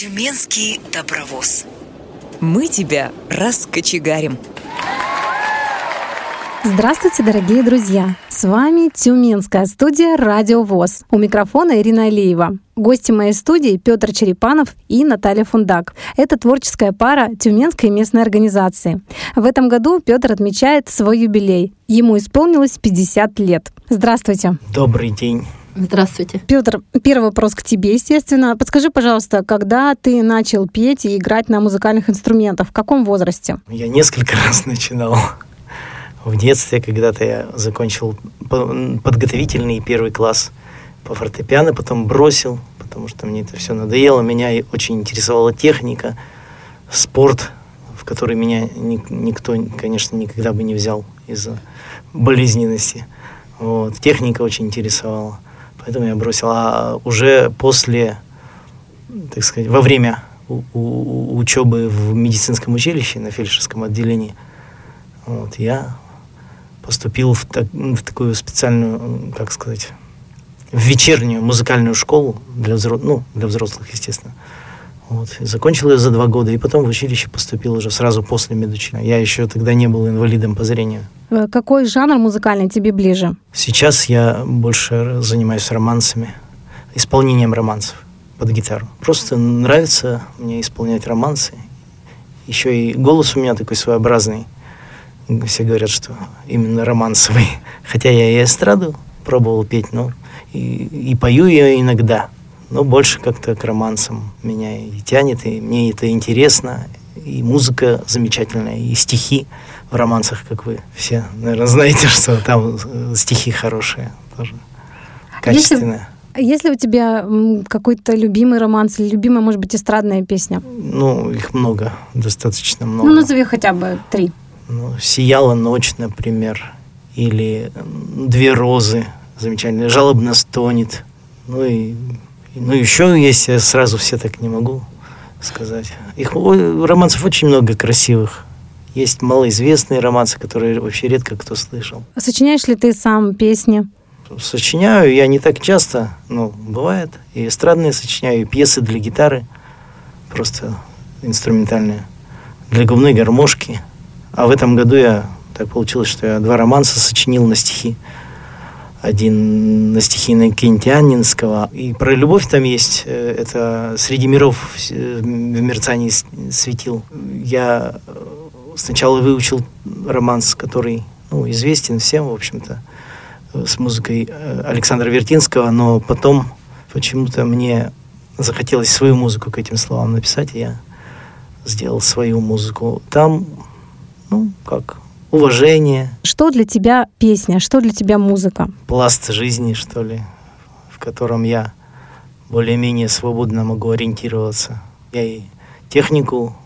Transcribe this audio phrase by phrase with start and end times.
[0.00, 1.66] Тюменский добровоз.
[2.40, 4.38] Мы тебя раскочегарим.
[6.64, 8.16] Здравствуйте, дорогие друзья!
[8.30, 11.04] С вами Тюменская студия «Радио ВОЗ».
[11.10, 12.56] У микрофона Ирина Алиева.
[12.76, 15.94] Гости моей студии Петр Черепанов и Наталья Фундак.
[16.16, 19.02] Это творческая пара Тюменской местной организации.
[19.36, 21.74] В этом году Петр отмечает свой юбилей.
[21.88, 23.70] Ему исполнилось 50 лет.
[23.90, 24.56] Здравствуйте.
[24.72, 25.44] Добрый день.
[25.74, 26.40] Здравствуйте.
[26.46, 28.56] Петр, первый вопрос к тебе, естественно.
[28.56, 32.68] Подскажи, пожалуйста, когда ты начал петь и играть на музыкальных инструментах?
[32.68, 33.58] В каком возрасте?
[33.68, 35.16] Я несколько раз начинал.
[36.24, 38.16] В детстве когда-то я закончил
[38.48, 40.52] подготовительный первый класс
[41.04, 44.20] по фортепиано, потом бросил, потому что мне это все надоело.
[44.20, 46.16] Меня очень интересовала техника,
[46.90, 47.52] спорт,
[47.96, 51.58] в который меня никто, конечно, никогда бы не взял из-за
[52.12, 53.06] болезненности.
[53.58, 53.98] Вот.
[53.98, 55.38] Техника очень интересовала.
[55.84, 56.48] Поэтому я бросил.
[56.50, 58.18] А уже после,
[59.34, 64.34] так сказать, во время учебы в медицинском училище на фельдшерском отделении,
[65.26, 65.96] вот, я
[66.82, 69.90] поступил в, так, в такую специальную, как сказать,
[70.72, 72.98] в вечернюю музыкальную школу для, взро...
[72.98, 74.34] ну, для взрослых, естественно.
[75.10, 75.28] Вот.
[75.40, 79.04] Закончил ее за два года, и потом в училище поступил уже сразу после медучилища.
[79.04, 81.02] Я еще тогда не был инвалидом по зрению.
[81.30, 83.34] Э, какой жанр музыкальный тебе ближе?
[83.52, 86.32] Сейчас я больше занимаюсь романсами,
[86.94, 87.96] исполнением романсов
[88.38, 88.86] под гитару.
[89.00, 91.54] Просто нравится мне исполнять романсы.
[92.46, 94.46] Еще и голос у меня такой своеобразный.
[95.46, 96.12] Все говорят, что
[96.46, 97.48] именно романсовый.
[97.82, 98.94] Хотя я и эстраду
[99.24, 100.12] пробовал петь, но
[100.52, 102.28] и, и пою ее иногда
[102.70, 106.86] но больше как-то к романсам меня и тянет, и мне это интересно,
[107.24, 109.46] и музыка замечательная, и стихи
[109.90, 114.54] в романсах, как вы все, наверное, знаете, что там э, стихи хорошие тоже,
[115.42, 116.06] качественные.
[116.36, 117.26] Если, если у тебя
[117.66, 120.62] какой-то любимый романс или любимая, может быть, эстрадная песня?
[120.64, 123.08] Ну, их много, достаточно много.
[123.08, 124.30] Ну, назови хотя бы три.
[124.68, 126.72] Ну, «Сияла ночь», например,
[127.16, 127.72] или
[128.14, 129.04] «Две розы»,
[129.38, 131.04] замечательно, «Жалобно стонет»,
[131.48, 131.96] ну и
[132.54, 134.82] ну, еще есть, я сразу все так не могу
[135.40, 135.92] сказать.
[136.16, 138.44] Их романсов очень много красивых.
[138.94, 142.02] Есть малоизвестные романсы, которые вообще редко кто слышал.
[142.16, 143.86] Сочиняешь ли ты сам песни?
[144.38, 147.10] Сочиняю, я не так часто, но бывает.
[147.34, 149.44] И эстрадные сочиняю, и пьесы для гитары,
[150.28, 150.74] просто
[151.22, 152.04] инструментальные,
[152.70, 153.80] для губной гармошки.
[154.32, 157.96] А в этом году я, так получилось, что я два романса сочинил на стихи
[159.02, 161.70] один на стихи Кентианинского.
[161.72, 163.04] И про любовь там есть.
[163.06, 166.10] Э, это «Среди миров в мерцании
[166.50, 167.02] светил».
[167.42, 168.26] Я э,
[168.76, 169.62] сначала выучил
[170.06, 172.82] романс, который ну, известен всем, в общем-то,
[173.54, 174.28] э, с музыкой
[174.64, 176.46] Александра Вертинского, но потом
[176.92, 177.92] почему-то мне
[178.36, 180.80] захотелось свою музыку к этим словам написать, и я
[181.64, 183.02] сделал свою музыку.
[183.10, 183.46] Там,
[184.30, 184.98] ну, как,
[185.30, 186.10] уважение.
[186.22, 188.68] Что для тебя песня, что для тебя музыка?
[188.86, 190.20] Пласт жизни, что ли,
[190.90, 191.72] в котором я
[192.48, 194.82] более-менее свободно могу ориентироваться.
[195.12, 195.42] Я и
[195.88, 196.56] технику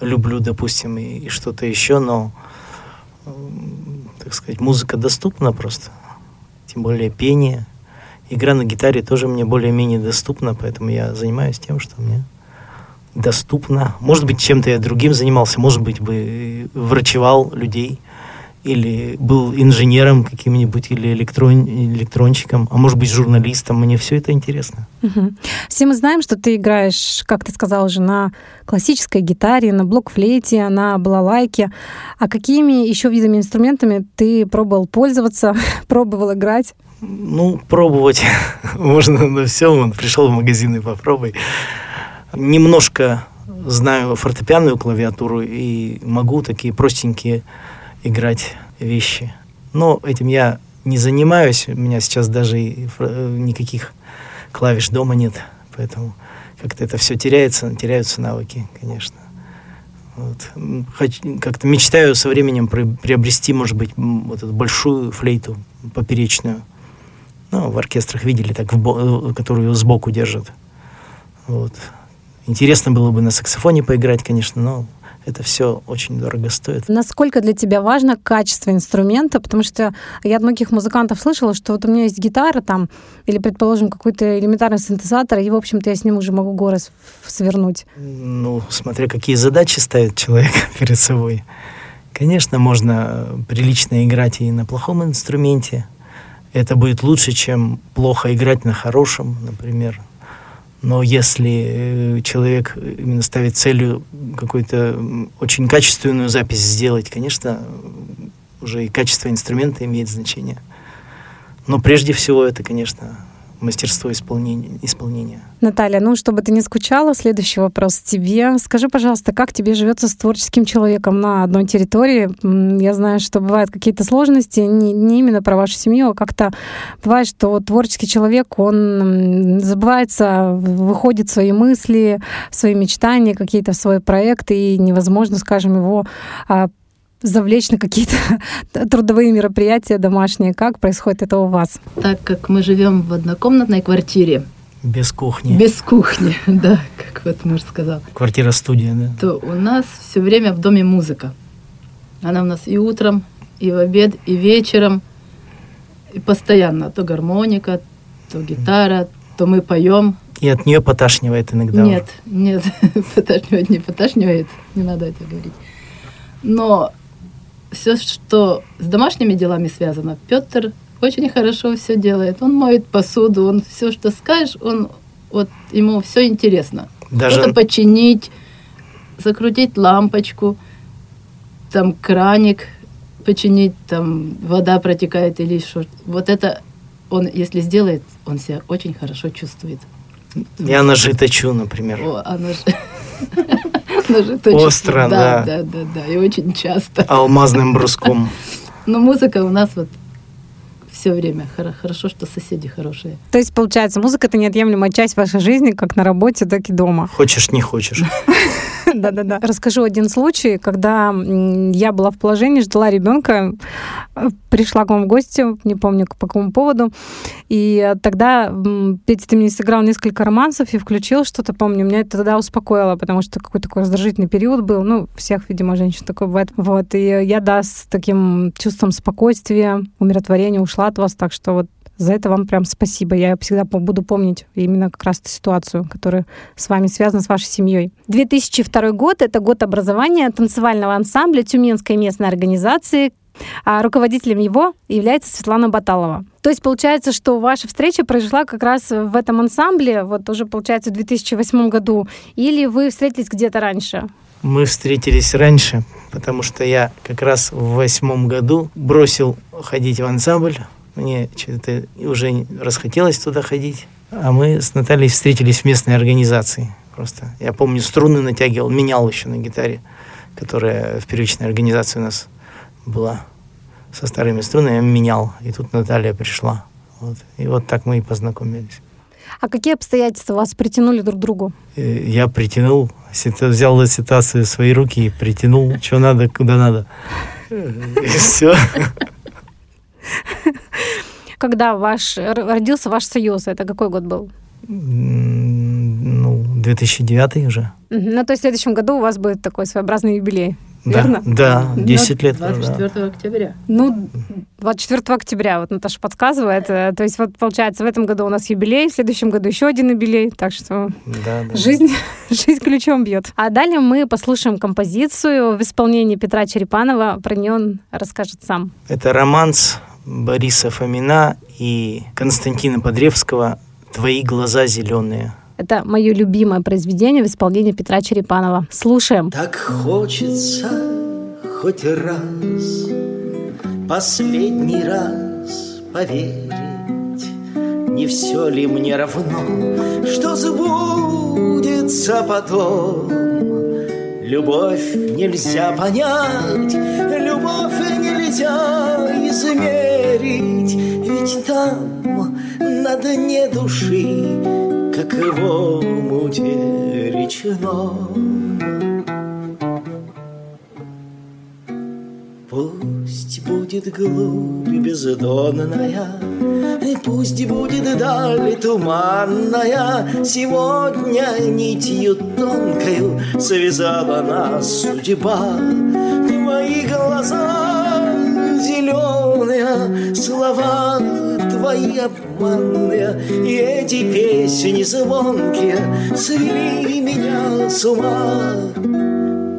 [0.00, 2.32] люблю, допустим, и, и что-то еще, но,
[4.22, 5.90] так сказать, музыка доступна просто.
[6.66, 7.66] Тем более пение.
[8.28, 12.22] Игра на гитаре тоже мне более-менее доступна, поэтому я занимаюсь тем, что мне
[13.14, 13.96] доступно.
[13.98, 17.98] Может быть, чем-то я другим занимался, может быть, бы врачевал людей–
[18.62, 23.80] или был инженером каким-нибудь, или электрон, электронщиком, а может быть журналистом.
[23.80, 24.86] Мне все это интересно.
[25.02, 25.32] Угу.
[25.68, 28.32] Все мы знаем, что ты играешь, как ты сказал уже, на
[28.66, 31.70] классической гитаре, на блокфлейте, на балалайке.
[32.18, 35.54] А какими еще видами инструментами ты пробовал пользоваться,
[35.88, 36.74] пробовал играть?
[37.00, 38.22] Ну, пробовать
[38.76, 39.92] можно на всем.
[39.92, 41.34] Пришел в магазин и попробуй.
[42.34, 43.26] Немножко
[43.66, 47.42] знаю фортепианную клавиатуру и могу такие простенькие
[48.02, 49.32] играть вещи.
[49.72, 51.68] Но этим я не занимаюсь.
[51.68, 53.92] У меня сейчас даже и никаких
[54.52, 55.34] клавиш дома нет.
[55.76, 56.14] Поэтому
[56.60, 59.16] как-то это все теряется, теряются навыки, конечно.
[60.16, 60.50] Вот.
[61.40, 65.56] Как-то мечтаю со временем приобрести, может быть, вот эту большую флейту
[65.94, 66.62] поперечную.
[67.52, 70.52] Ну, в оркестрах видели, так, в которую сбоку держат.
[71.46, 71.72] Вот.
[72.46, 74.86] Интересно было бы на саксофоне поиграть, конечно, но
[75.30, 76.88] это все очень дорого стоит.
[76.88, 79.40] Насколько для тебя важно качество инструмента?
[79.40, 82.88] Потому что я от многих музыкантов слышала, что вот у меня есть гитара там,
[83.26, 86.78] или, предположим, какой-то элементарный синтезатор, и, в общем-то, я с ним уже могу горы
[87.26, 87.86] свернуть.
[87.96, 91.44] Ну, смотря какие задачи ставит человек перед собой.
[92.12, 95.86] Конечно, можно прилично играть и на плохом инструменте.
[96.52, 100.00] Это будет лучше, чем плохо играть на хорошем, например.
[100.82, 104.02] Но если э, человек именно ставит целью
[104.36, 104.98] какую-то
[105.38, 107.62] очень качественную запись сделать, конечно,
[108.62, 110.58] уже и качество инструмента имеет значение.
[111.66, 113.16] Но прежде всего это, конечно,
[113.60, 114.78] мастерство исполнения.
[114.82, 115.40] исполнения.
[115.60, 118.58] Наталья, ну, чтобы ты не скучала, следующий вопрос тебе.
[118.58, 122.30] Скажи, пожалуйста, как тебе живется с творческим человеком на одной территории?
[122.82, 126.50] Я знаю, что бывают какие-то сложности, не, не именно про вашу семью, а как-то
[127.04, 132.20] бывает, что творческий человек, он забывается, выходит в свои мысли,
[132.50, 136.06] в свои мечтания, какие-то в свой проект, и невозможно, скажем, его
[136.48, 136.68] а,
[137.22, 138.16] завлечь на какие-то
[138.90, 140.54] трудовые мероприятия домашние.
[140.54, 141.80] Как происходит это у вас?
[142.00, 144.44] Так как мы живем в однокомнатной квартире,
[144.82, 145.58] без кухни.
[145.58, 148.00] Без кухни, да, как вот муж сказал.
[148.14, 149.10] Квартира-студия, да.
[149.20, 151.34] То у нас все время в доме музыка.
[152.22, 153.24] Она у нас и утром,
[153.58, 155.02] и в обед, и вечером,
[156.14, 156.90] и постоянно.
[156.90, 157.82] То гармоника,
[158.32, 160.16] то гитара, то мы поем.
[160.40, 161.82] И от нее поташнивает иногда.
[161.82, 162.62] Нет, нет,
[163.14, 165.52] поташнивает, не поташнивает, не надо это говорить.
[166.42, 166.92] Но
[167.70, 172.42] все, что с домашними делами связано, Петр очень хорошо все делает.
[172.42, 174.90] Он моет посуду, он все, что скажешь, он
[175.30, 176.88] вот ему все интересно.
[177.10, 177.36] Даже...
[177.36, 178.30] Что-то починить,
[179.18, 180.56] закрутить лампочку,
[181.72, 182.66] там краник
[183.24, 185.84] починить, там вода протекает или что.
[186.06, 186.62] Вот это
[187.10, 189.78] он, если сделает, он себя очень хорошо чувствует.
[190.58, 192.00] Я ножи точу, например.
[192.02, 192.38] О, а
[194.10, 194.38] ножи...
[194.44, 195.44] Остро, да.
[195.46, 197.04] Да, да, да, и очень часто.
[197.08, 198.28] Алмазным бруском.
[198.86, 199.88] Но музыка у нас вот
[201.00, 201.46] все время.
[201.56, 203.16] Хорошо, что соседи хорошие.
[203.30, 207.08] То есть, получается, музыка— это неотъемлемая часть вашей жизни, как на работе, так и дома.
[207.08, 208.02] Хочешь, не хочешь.
[208.94, 209.38] Да-да-да.
[209.40, 213.52] Расскажу один случай, когда я была в положении, ждала ребенка,
[214.16, 216.92] э, пришла к вам в гости, не помню по какому поводу,
[217.48, 218.52] и тогда
[219.06, 223.22] Петя, ты мне сыграл несколько романсов и включил что-то, помню, меня это тогда успокоило, потому
[223.22, 226.50] что какой-то такой раздражительный период был, ну, всех, видимо, женщин такой бывает.
[226.56, 231.66] Вот, и я, да, с таким чувством спокойствия, умиротворения ушла от вас, так что вот
[232.00, 233.14] за это вам прям спасибо.
[233.14, 236.26] Я всегда буду помнить именно как раз эту ситуацию, которая
[236.56, 237.92] с вами связана, с вашей семьей.
[238.08, 243.12] 2002 год— это год образования танцевального ансамбля Тюменской местной организации.
[243.64, 246.24] А руководителем его является Светлана Баталова.
[246.42, 250.90] То есть получается, что ваша встреча произошла как раз в этом ансамбле, вот уже получается
[250.90, 254.08] в 2008 году, или вы встретились где-то раньше?
[254.42, 260.56] Мы встретились раньше, потому что я как раз в восьмом году бросил ходить в ансамбль,
[261.00, 263.86] мне что-то уже расхотелось туда ходить.
[264.10, 266.74] А мы с Натальей встретились в местной организации.
[266.94, 269.80] Просто я помню, струны натягивал, менял еще на гитаре,
[270.36, 272.28] которая в первичной организации у нас
[272.86, 273.24] была
[273.92, 275.32] со старыми струнами, я менял.
[275.42, 276.64] И тут Наталья пришла.
[277.00, 277.16] Вот.
[277.38, 278.80] И вот так мы и познакомились.
[279.40, 281.52] А какие обстоятельства вас притянули друг к другу?
[281.76, 286.86] Э, я притянул, взял ситуацию в свои руки и притянул, что надо, куда надо.
[287.50, 288.54] И все.
[291.38, 294.30] Когда ваш родился ваш союз, это какой год был?
[294.68, 297.72] Ну, 2009 уже.
[297.90, 300.56] Ну, то есть в следующем году у вас будет такой своеобразный юбилей.
[300.84, 301.22] Да, верно?
[301.24, 302.36] да, 10 лет.
[302.36, 303.06] 24 да.
[303.06, 303.54] октября.
[303.68, 304.08] Ну,
[304.58, 306.70] 24 октября, вот Наташа подсказывает.
[306.70, 309.66] Э, то есть вот получается, в этом году у нас юбилей, в следующем году еще
[309.66, 311.88] один юбилей, так что да, да, жизнь,
[312.30, 313.32] жизнь ключом бьет.
[313.36, 317.20] А далее мы послушаем композицию в исполнении Петра Черепанова.
[317.22, 318.72] Про нее он расскажет сам.
[318.88, 323.58] Это романс Бориса Фомина и Константина Подревского
[323.92, 325.34] «Твои глаза зеленые».
[325.60, 328.66] Это мое любимое произведение в исполнении Петра Черепанова.
[328.70, 329.30] Слушаем.
[329.30, 330.70] Так хочется
[331.60, 332.88] хоть раз,
[333.86, 337.26] последний раз поверить,
[337.90, 343.10] Не все ли мне равно, что сбудется потом?
[344.22, 348.96] Любовь нельзя понять, любовь нельзя
[349.28, 352.00] измерить, Ведь там
[352.60, 354.69] на дне души
[355.82, 357.60] муте речной.
[362.50, 366.20] Пусть будет глубь бездонная,
[366.82, 375.38] и пусть будет даль туманная, Сегодня нитью тонкою связала нас судьба.
[376.28, 378.14] Твои глаза
[378.58, 381.00] зеленые, слова
[381.60, 385.78] твои обманные И эти песни звонкие
[386.16, 388.72] Свели меня с ума.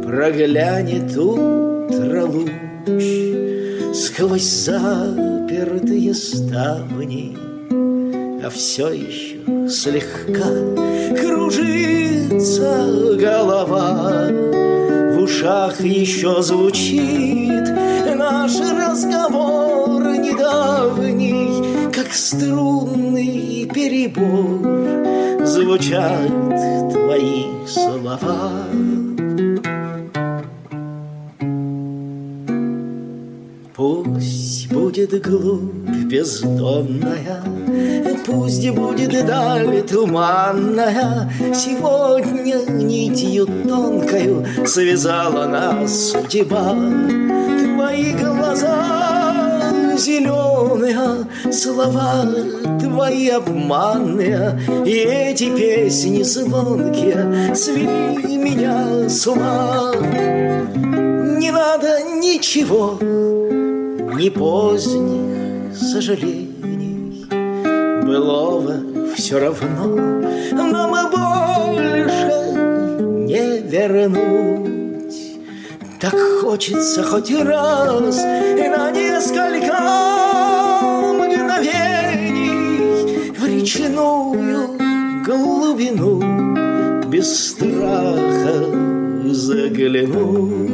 [0.05, 2.51] Проглянет утро луч
[3.93, 7.37] Сквозь запертые ставни
[8.43, 9.37] А все еще
[9.69, 10.49] слегка
[11.19, 12.87] кружится
[13.19, 14.27] голова.
[15.13, 17.69] В ушах еще звучит
[18.15, 20.80] наш разговор недавний
[22.01, 26.31] Как струнный перебор звучат
[26.91, 28.51] твои слова
[33.75, 37.43] Пусть будет глубь бездонная,
[38.25, 46.75] Пусть будет даль туманная, Сегодня нитью тонкою Связала нас судьба.
[47.75, 49.11] Твои глаза
[49.97, 50.50] зеленые,
[51.51, 52.25] Слова
[52.79, 59.93] твои обманные, И эти песни звонкие Свели меня с ума.
[61.37, 67.25] Не надо ничего, ни поздних сожалений.
[68.03, 68.75] Былого
[69.15, 70.21] все равно
[70.51, 72.53] нам больше
[73.27, 75.15] не вернуть.
[75.99, 79.10] Так хочется хоть раз и на несколько
[85.71, 86.19] глубину
[87.07, 88.65] без страха
[89.25, 90.71] заглянуть.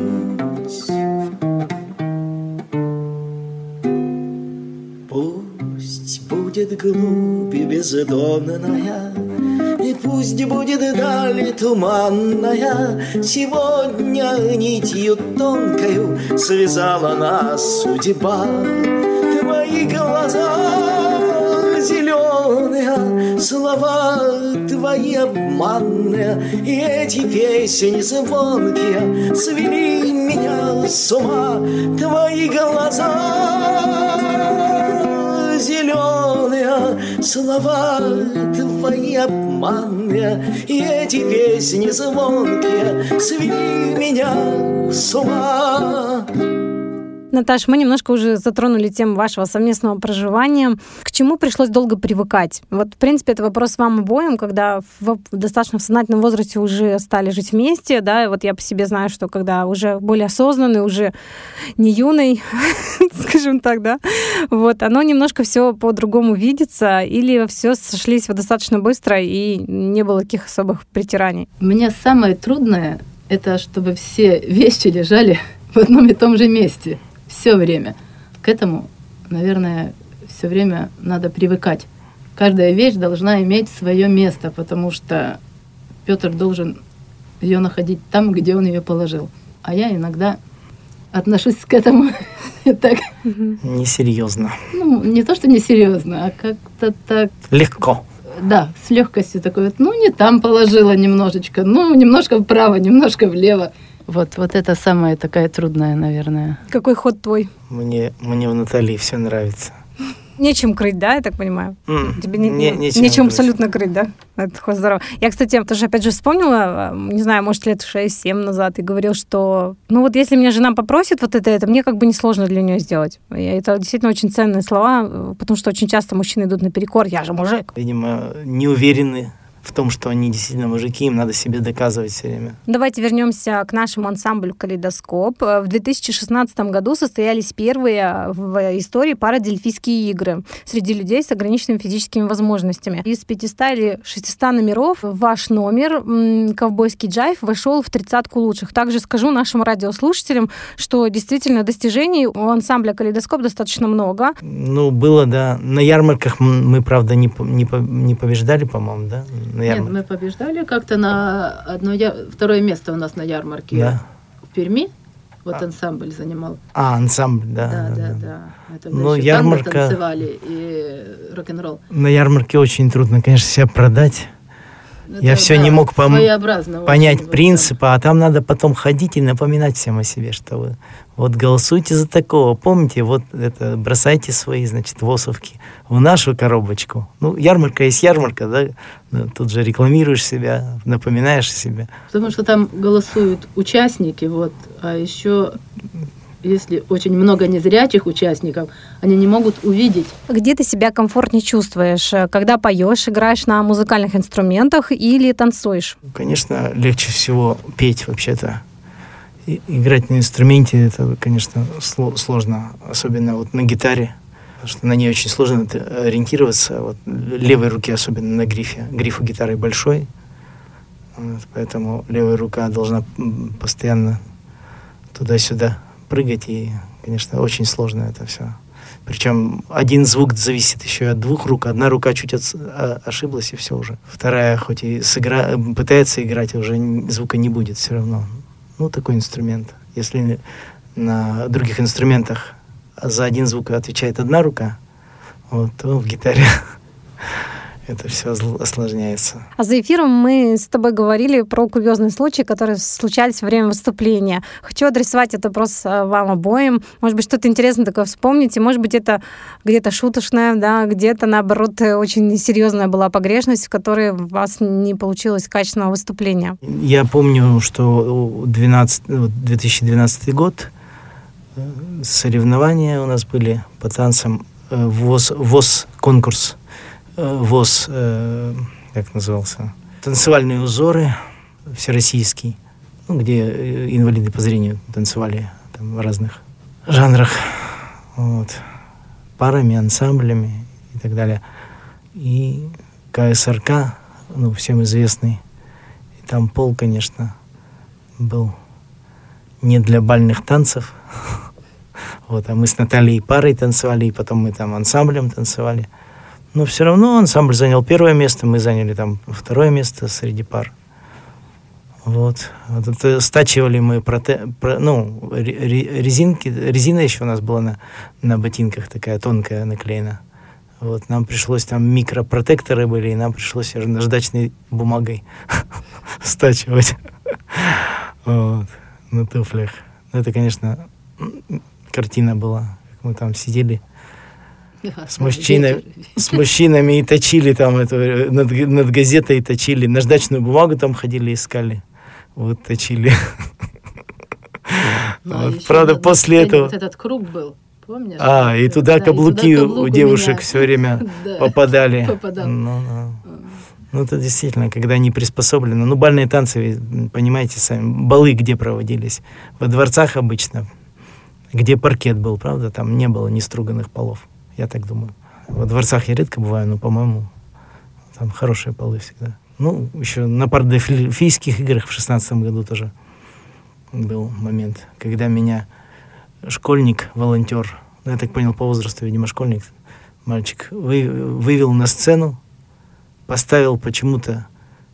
[5.09, 9.13] Пусть будет глубь бездонная,
[9.83, 18.47] И пусть будет даль туманная, Сегодня нитью тонкою Связала нас судьба.
[19.39, 20.86] Твои глаза
[21.87, 24.19] зеленые, Слова
[24.67, 31.59] твои обманные, И эти песни звонкие Свели меня с ума.
[31.97, 33.13] Твои глаза
[35.59, 37.99] зеленые слова
[38.55, 46.25] твои обманные И эти песни звонкие свели меня с ума
[47.31, 50.77] Наташ, мы немножко уже затронули тему вашего совместного проживания.
[51.03, 52.61] К чему пришлось долго привыкать?
[52.69, 57.31] Вот, в принципе, это вопрос вам обоим, когда в достаточно в сознательном возрасте уже стали
[57.31, 61.13] жить вместе, да, и вот я по себе знаю, что когда уже более осознанный, уже
[61.75, 62.41] не юный,
[63.13, 63.99] скажем так, да,
[64.49, 70.45] вот, оно немножко все по-другому видится, или все сошлись достаточно быстро и не было таких
[70.45, 71.49] особых притираний?
[71.59, 75.39] Мне самое трудное— это чтобы все вещи лежали
[75.73, 76.97] в одном и том же месте
[77.39, 77.95] все время.
[78.41, 78.87] К этому,
[79.29, 79.93] наверное,
[80.27, 81.85] все время надо привыкать.
[82.35, 85.39] Каждая вещь должна иметь свое место, потому что
[86.05, 86.81] Петр должен
[87.41, 89.29] ее находить там, где он ее положил.
[89.63, 90.37] А я иногда
[91.11, 92.11] отношусь к этому
[92.63, 92.99] так.
[93.23, 94.51] Несерьезно.
[94.73, 97.31] Ну, не то, что несерьезно, а как-то так.
[97.51, 98.05] Легко.
[98.41, 103.73] Да, с легкостью такой вот, ну, не там положила немножечко, ну, немножко вправо, немножко влево.
[104.07, 106.59] Вот, вот это самая такая трудная, наверное.
[106.69, 107.49] Какой ход твой?
[107.69, 109.73] Мне, мне в Наталье все нравится.
[110.39, 111.75] Нечем крыть, да, я так понимаю?
[111.87, 113.33] М, Тебе не- не- не- нечем нечем крыть.
[113.33, 114.11] абсолютно крыть, да?
[114.35, 115.01] Это хоть здорово.
[115.19, 119.15] Я, кстати, тоже опять же вспомнила, э, не знаю, может, лет 6-7 назад, и говорил,
[119.15, 122.61] что, ну вот если меня жена попросит вот это, это мне как бы несложно для
[122.61, 123.19] нее сделать.
[123.35, 127.23] И это действительно очень ценные слова, э, потому что очень часто мужчины идут наперекор, я
[127.23, 127.73] же мужик.
[127.75, 129.33] Видимо, не уверены
[129.67, 132.55] в том, что они действительно мужики, им надо себе доказывать все время.
[132.65, 135.43] Давайте вернемся к нашему ансамблю «Калейдоскоп».
[135.43, 142.27] Э, В 2016 году состоялись первые в истории парадельфийские игры среди людей с ограниченными физическими
[142.27, 143.01] возможностями.
[143.05, 146.03] Из 500 или 600 номеров ваш номер
[146.55, 148.73] «Ковбойский джайв» вошел в тридцатку лучших.
[148.73, 154.31] Также скажу нашим радиослушателям, что действительно достижений у ансамбля «Калейдоскоп» достаточно много.
[154.41, 155.57] Ну, было, да.
[155.61, 157.67] На ярмарках мы, правда, не, не,
[158.05, 159.25] не побеждали, по-моему, да?
[159.57, 159.93] На Нет, ярмарках.
[159.97, 162.13] мы побеждали как-то на одно я...
[162.31, 164.01] второе место у нас на ярмарке Да.
[164.43, 164.89] в Перми.
[165.43, 165.65] Вот А.
[165.65, 166.59] ансамбль занимал.
[166.75, 167.67] А, ансамбль, да.
[167.67, 168.75] Да, да, да, да.
[168.75, 171.79] Это Ну, ярмарка- танцевали и рок-н-ролл.
[171.89, 174.27] На ярмарке очень трудно, конечно, себя продать.
[175.09, 178.73] Я Это, всё да, не мог пом- понять очень, вот, принципы, а там надо потом
[178.73, 180.77] ходить и напоминать всем о себе, что вы
[181.15, 185.59] вот голосуйте за такого, помните, вот это бросайте свои, значит, восовки
[185.89, 187.07] в нашу коробочку.
[187.19, 188.67] Ну, ярмарка есть ярмарка, да,
[189.09, 191.89] Ну, тут же рекламируешь себя, напоминаешь да.
[192.11, 195.53] Потому что там голосуют участники, вот, а еще
[196.47, 198.69] если очень много незрячих участников,
[199.01, 200.07] они не могут увидеть.
[200.29, 202.11] Где ты себя комфортнее чувствуешь?
[202.31, 205.97] Когда поешь, играешь на музыкальных инструментах или танцуешь?
[206.13, 208.61] Конечно, легче всего петь вообще-то.
[209.45, 214.13] И- играть на инструменте это, конечно, сло- сложно, особенно вот на гитаре.
[214.55, 215.67] потому что на ней очень сложно
[216.01, 216.81] ориентироваться.
[216.81, 218.87] Вот левой руке особенно на грифе.
[218.91, 220.07] Гриф у гитары большой,
[221.15, 223.03] вот, поэтому левая рука должна
[223.61, 224.19] постоянно
[225.13, 225.77] туда-сюда
[226.09, 226.71] прыгать, и,
[227.03, 228.53] конечно, очень сложно это все.
[229.05, 231.65] Причем один звук зависит еще от двух рук.
[231.65, 233.97] Одна рука чуть отс- а- ошиблась, и все уже.
[234.05, 235.57] Вторая, хоть и сыгра...
[235.75, 236.75] пытается играть, уже
[237.09, 238.25] звука не будет все равно.
[238.77, 239.73] Ну, такой инструмент.
[239.95, 240.39] Если
[240.97, 242.53] на других инструментах
[243.01, 244.77] за один звук отвечает одна рука,
[245.51, 246.43] вот, то в гитаре
[247.87, 249.43] это все осложняется.
[249.55, 254.43] А за эфиром мы с тобой говорили про курьезные случаи, которые случались во время выступления.
[254.61, 256.81] Хочу адресовать этот вопрос а, вам обоим.
[257.01, 258.59] Может быть, что-то интересное такое вспомните.
[258.59, 259.21] Может быть, это
[259.63, 264.93] где-то шуточное, да, где-то, наоборот, э, очень серьезная была погрешность, в которой у вас не
[264.93, 266.57] получилось качественного выступления.
[266.61, 270.69] Я помню, что 12, вот 2012 год
[271.55, 271.61] э,
[272.03, 276.66] соревнования у нас были по танцам э, ВОЗ, ВОЗ конкурс, э,
[277.17, 278.53] ВОЗ, э,
[278.93, 281.15] как назывался, танцевальные узоры
[281.75, 282.55] всероссийский,
[283.07, 286.41] ну, где э, инвалиды по зрению танцевали там, в разных
[286.85, 287.31] жанрах,
[288.15, 288.49] вот,
[289.39, 291.41] парами, ансамблями и так далее.
[292.13, 292.69] И
[293.11, 293.97] КСРК,
[294.35, 295.39] ну, всем известный,
[296.19, 297.35] и там пол, конечно,
[298.19, 298.53] был
[299.63, 300.93] не для бальных танцев.
[302.27, 305.87] Вот, а мы с Натальей парой танцевали, и потом мы там ансамблем танцевали.
[306.57, 310.73] Но все равно ансамбль занял первое место, мы заняли там второе место среди пар.
[312.03, 312.49] Вот.
[312.67, 317.79] вот стачивали мы проте, про- ну, ре- ре- резинки, резина еще у нас была на,
[318.23, 320.21] на ботинках такая тонкая наклеена.
[320.79, 325.23] Вот, нам пришлось там микропротекторы были, и нам пришлось наждачной бумагой
[326.23, 326.95] стачивать.
[328.25, 328.65] На
[329.31, 329.69] туфлях.
[330.11, 330.87] Ну, это, конечно,
[331.91, 332.79] картина была.
[332.93, 333.79] Как мы там сидели
[335.07, 340.77] с мужчиной, с мужчинами и точили там эту, э, над, над газетой точили, наждачную бумагу
[340.77, 341.83] там ходили, искали.
[342.35, 343.11] Вот точили.
[345.23, 346.63] Ну, а Вот, Правда, на- на после этого...
[346.63, 348.17] Вот этот круг был, помнишь?
[348.19, 350.37] А, и туда Да, и каблуки туда у девушек меня.
[350.39, 352.05] все время Да, попадали.
[352.05, 352.47] попадал.
[352.47, 353.15] Ну, ну.
[353.93, 355.85] Ну, это действительно, когда они приспособлены.
[355.85, 356.79] Ну, бальные танцы,
[357.13, 359.21] понимаете сами, балы где проводились?
[359.59, 360.67] Во дворцах обычно,
[361.53, 362.69] где паркет был, правда?
[362.69, 365.13] Там не было неструганных полов, я так думаю.
[365.47, 367.27] Во дворцах я редко бываю, но, по-моему,
[368.17, 369.37] там хорошие полы всегда.
[369.59, 372.91] Ну, еще на пардефильфийских играх в шестнадцатом году тоже
[373.91, 375.67] был момент, когда меня
[376.47, 379.63] школьник, волонтер, ну, я так понял по возрасту, видимо, школьник,
[380.25, 382.39] мальчик, вы, вывел на сцену,
[383.25, 384.47] поставил почему-то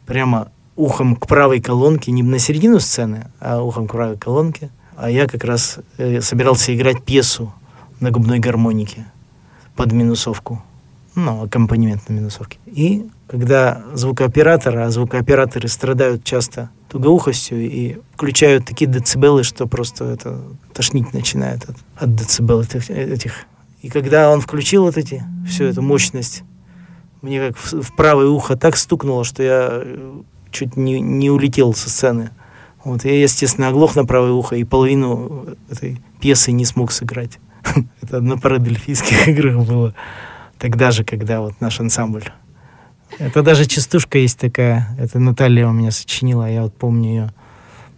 [0.05, 4.69] прямо ухом к правой колонке, не на середину сцены, а ухом к правой колонке.
[4.95, 7.53] А я как раз э, собирался играть пьесу
[7.99, 9.07] на губной гармонике
[9.75, 10.61] под минусовку.
[11.15, 12.57] Ну, аккомпанемент на минусовке.
[12.65, 20.41] И когда звукооператор, а звукооператоры страдают часто тугоухостью и включают такие децибелы, что просто это
[20.73, 23.45] тошнить начинает от, от децибел этих, этих.
[23.81, 26.43] И когда он включил вот эти, всю эту мощность,
[27.21, 31.73] мне как в, в правое ухо так стукнуло, что я э, чуть не, не улетел
[31.73, 32.31] со сцены.
[32.83, 37.39] Вот, я, естественно, оглох на правое ухо и половину этой пьесы не смог сыграть.
[38.01, 39.93] Это на парадельфийских играх было.
[40.57, 42.25] Тогда же, когда вот наш ансамбль.
[43.19, 44.87] Это даже частушка есть такая.
[44.97, 47.33] Это Наталья у меня сочинила, я вот помню ее.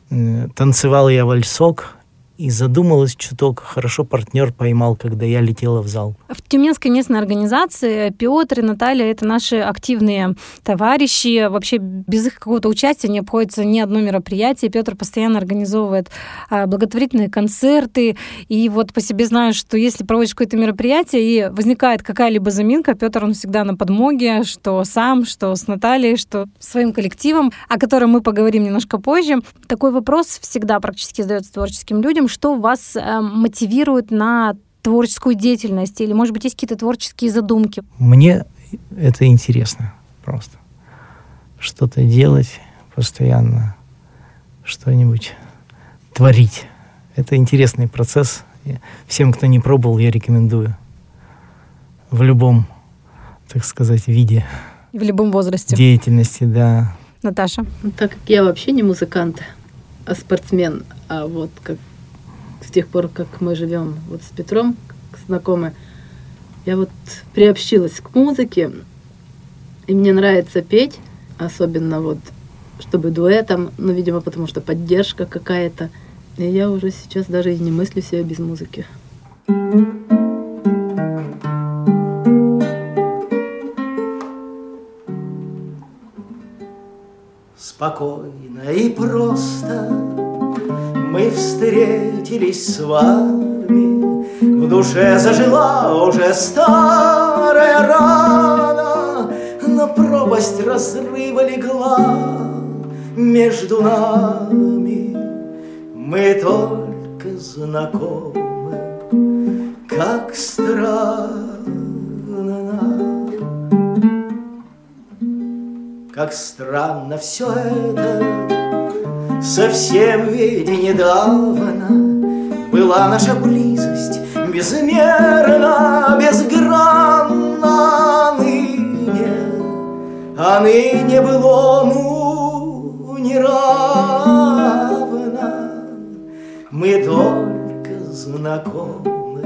[0.10, 1.96] Э, Танцевал я вальсок,
[2.38, 6.16] и задумалась чуток, хорошо партнер поймал, когда я летела в зал.
[6.30, 11.48] В Тюменской местной организации Петр и Наталья— это наши активные товарищи.
[11.48, 14.70] Вообще без их какого-то участия не обходится ни одно мероприятие.
[14.70, 16.10] Петр постоянно организовывает
[16.50, 18.18] а, благотворительные концерты.
[18.50, 23.24] И вот по себе знаю, что если проводишь какое-то мероприятие и возникает какая-либо заминка, Петр,
[23.24, 28.22] он всегда на подмоге, что сам, что с Натальей, что своим коллективом, о котором мы
[28.22, 29.38] поговорим немножко позже.
[29.68, 32.25] Такой вопрос всегда практически задается творческим людям.
[32.28, 36.00] Что вас э, мотивирует на творческую деятельность?
[36.02, 37.84] Или, может быть, есть какие-то творческие задумки?
[37.98, 38.46] Мне
[38.98, 40.58] это интересно просто.
[41.60, 42.60] Что-то делать
[42.96, 43.76] постоянно,
[44.64, 45.34] что-нибудь
[46.14, 46.66] творить.
[47.16, 48.44] Это интересный процесс.
[49.08, 50.76] Всем, кто не пробовал, я рекомендую.
[52.12, 52.66] В любом,
[53.48, 54.46] так сказать, виде
[54.94, 55.76] В любом возрасте.
[55.76, 56.96] деятельности, да.
[57.24, 57.66] Наташа.
[57.84, 59.42] Ну, так как я вообще не музыкант,
[60.06, 61.78] а спортсмен, а вот как
[62.66, 64.76] с тех пор, как мы живем вот с Петром,
[65.28, 65.74] знакомы,
[66.66, 66.90] я вот
[67.34, 68.72] приобщилась к музыке,
[69.88, 71.00] и мне нравится петь,
[71.38, 72.18] особенно вот
[72.80, 75.90] чтобы дуэтом, ну, видимо, потому что поддержка какая-то.
[76.38, 78.86] И я уже сейчас даже и не мыслю себя без музыки.
[87.58, 94.26] Спокойно и просто мы встретились с вами.
[94.42, 99.32] В душе зажила уже старая рана.
[99.66, 102.18] Но пропасть разрыва легла
[103.16, 105.16] между нами.
[105.96, 108.78] Мы только знакомы,
[109.88, 111.46] как странно
[116.14, 118.46] Как странно все это,
[119.46, 121.88] совсем ведь недавно
[122.72, 124.20] Была наша близость
[124.52, 127.76] безмерно, безгранна
[128.40, 129.38] ныне,
[130.38, 134.26] А ныне было, ну, неравно.
[136.72, 139.44] Мы только знакомы,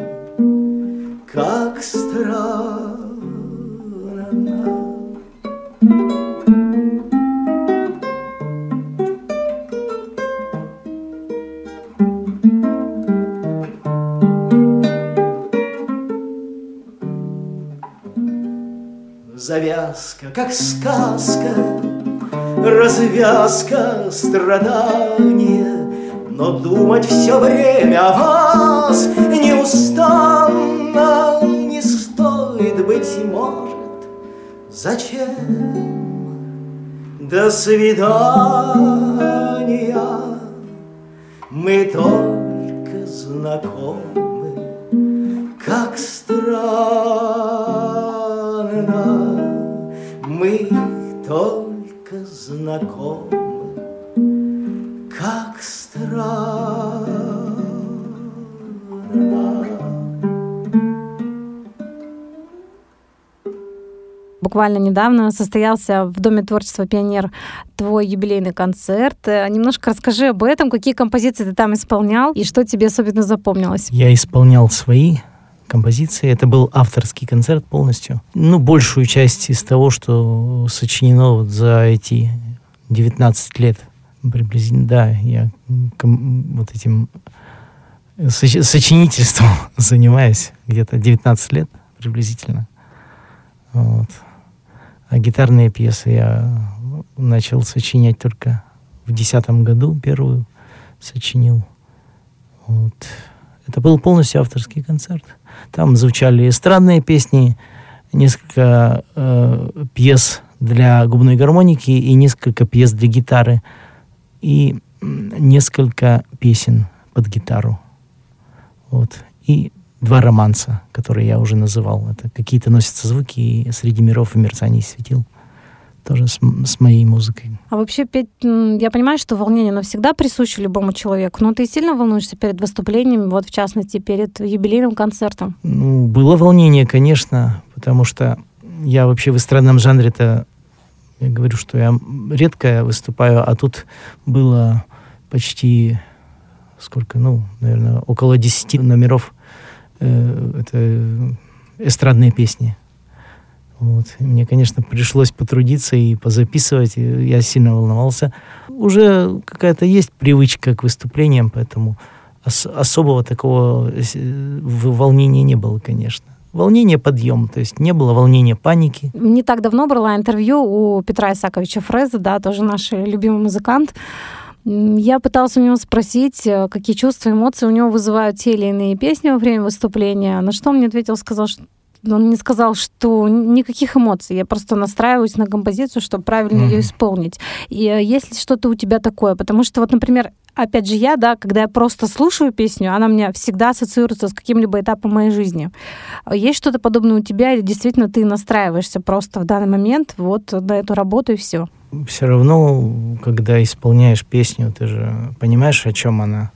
[1.32, 2.99] как странно
[19.50, 21.50] Завязка, как сказка,
[22.64, 25.90] развязка страдания,
[26.30, 30.60] Но думать все время о вас неустанно
[31.42, 34.06] Не стоит, быть может,
[34.70, 35.34] зачем?
[37.20, 38.06] До свидания,
[41.50, 43.98] мы только знакомы,
[45.66, 47.29] как странно
[52.70, 53.24] знакомы,
[55.10, 57.16] как странно.
[64.42, 67.32] Буквально недавно состоялся в Доме творчества «Пионер»
[67.76, 69.18] твой юбилейный концерт.
[69.28, 73.90] Э, немножко расскажи об этом, какие композиции ты там исполнял и что тебе особенно запомнилось.
[73.92, 75.18] Я исполнял свои
[75.68, 76.32] композиции.
[76.32, 78.22] Это был авторский концерт полностью.
[78.34, 82.32] Ну, большую часть из того, что сочинено вот за эти
[82.90, 83.80] 19 лет
[84.22, 87.08] приблизительно, да, я вот этим
[88.28, 89.48] сочинительством
[89.78, 92.68] занимаюсь где-то 19 лет приблизительно.
[93.72, 94.10] Вот.
[95.10, 96.72] А гитарные пьесы я
[97.18, 98.64] начал сочинять только
[99.06, 100.46] в десятом году, первую
[101.00, 101.66] сочинил.
[102.68, 102.94] Вот.
[103.68, 105.24] Это был полностью авторский концерт.
[105.72, 107.58] Там звучали эстрадные песни,
[108.12, 113.62] несколько э, пьес для губной гармоники и несколько пьес для гитары
[114.42, 117.80] и несколько песен под гитару.
[118.90, 119.24] Вот.
[119.44, 122.08] И два романса, которые я уже называл.
[122.10, 125.26] Это какие-то носятся звуки и среди миров и мерцаний светил
[126.04, 127.52] тоже с, с моей музыкой.
[127.70, 132.36] А вообще петь, я понимаю, что волнение навсегда присуще любому человеку, но ты сильно волнуешься
[132.36, 135.56] перед выступлениями, вот в частности перед юбилейным концертом?
[135.62, 138.40] Ну, было волнение, конечно, потому что
[138.84, 140.48] я вообще в эстрадном жанре-то,
[141.20, 141.94] я говорю, что я
[142.32, 143.86] редко выступаю, а тут
[144.26, 144.84] было
[145.30, 146.00] почти
[146.80, 149.34] сколько, ну, наверное, около 10 номеров
[150.00, 151.36] э, это
[151.78, 152.78] эстрадные песни.
[153.80, 154.06] Вот.
[154.20, 156.98] Мне, конечно, пришлось потрудиться и позаписывать.
[156.98, 158.34] Я сильно волновался.
[158.68, 161.98] Уже какая-то есть привычка к выступлениям, поэтому
[162.46, 166.26] ос- особого такого э, волнения не было, конечно.
[166.52, 169.12] Волнение подъем, то есть не было волнения паники.
[169.14, 173.94] Не так давно брала интервью у Петра Исаковича Фреза, да, тоже наш любимый музыкант.
[174.66, 178.98] Я пыталась у него спросить, э, какие чувства, эмоции у него вызывают те или иные
[178.98, 180.42] песни во время выступления.
[180.42, 181.64] На что он мне ответил, сказал, что
[182.06, 186.70] он мне сказал, что никаких эмоций, я просто настраиваюсь на композицию, чтобы правильно mm-hmm.
[186.70, 187.40] ее исполнить.
[187.70, 189.36] И э, есть ли что-то у тебя такое?
[189.36, 193.10] Потому что вот, например, опять же я, да, когда я просто слушаю песню, она у
[193.10, 195.72] меня всегда ассоциируется с каким-либо этапом моей жизни.
[196.32, 200.80] Есть что-то подобное у тебя, или действительно ты настраиваешься просто в данный момент вот на
[200.80, 201.68] эту работу и все?
[202.08, 206.52] Все равно, когда исполняешь песню, ты же понимаешь, о чем она.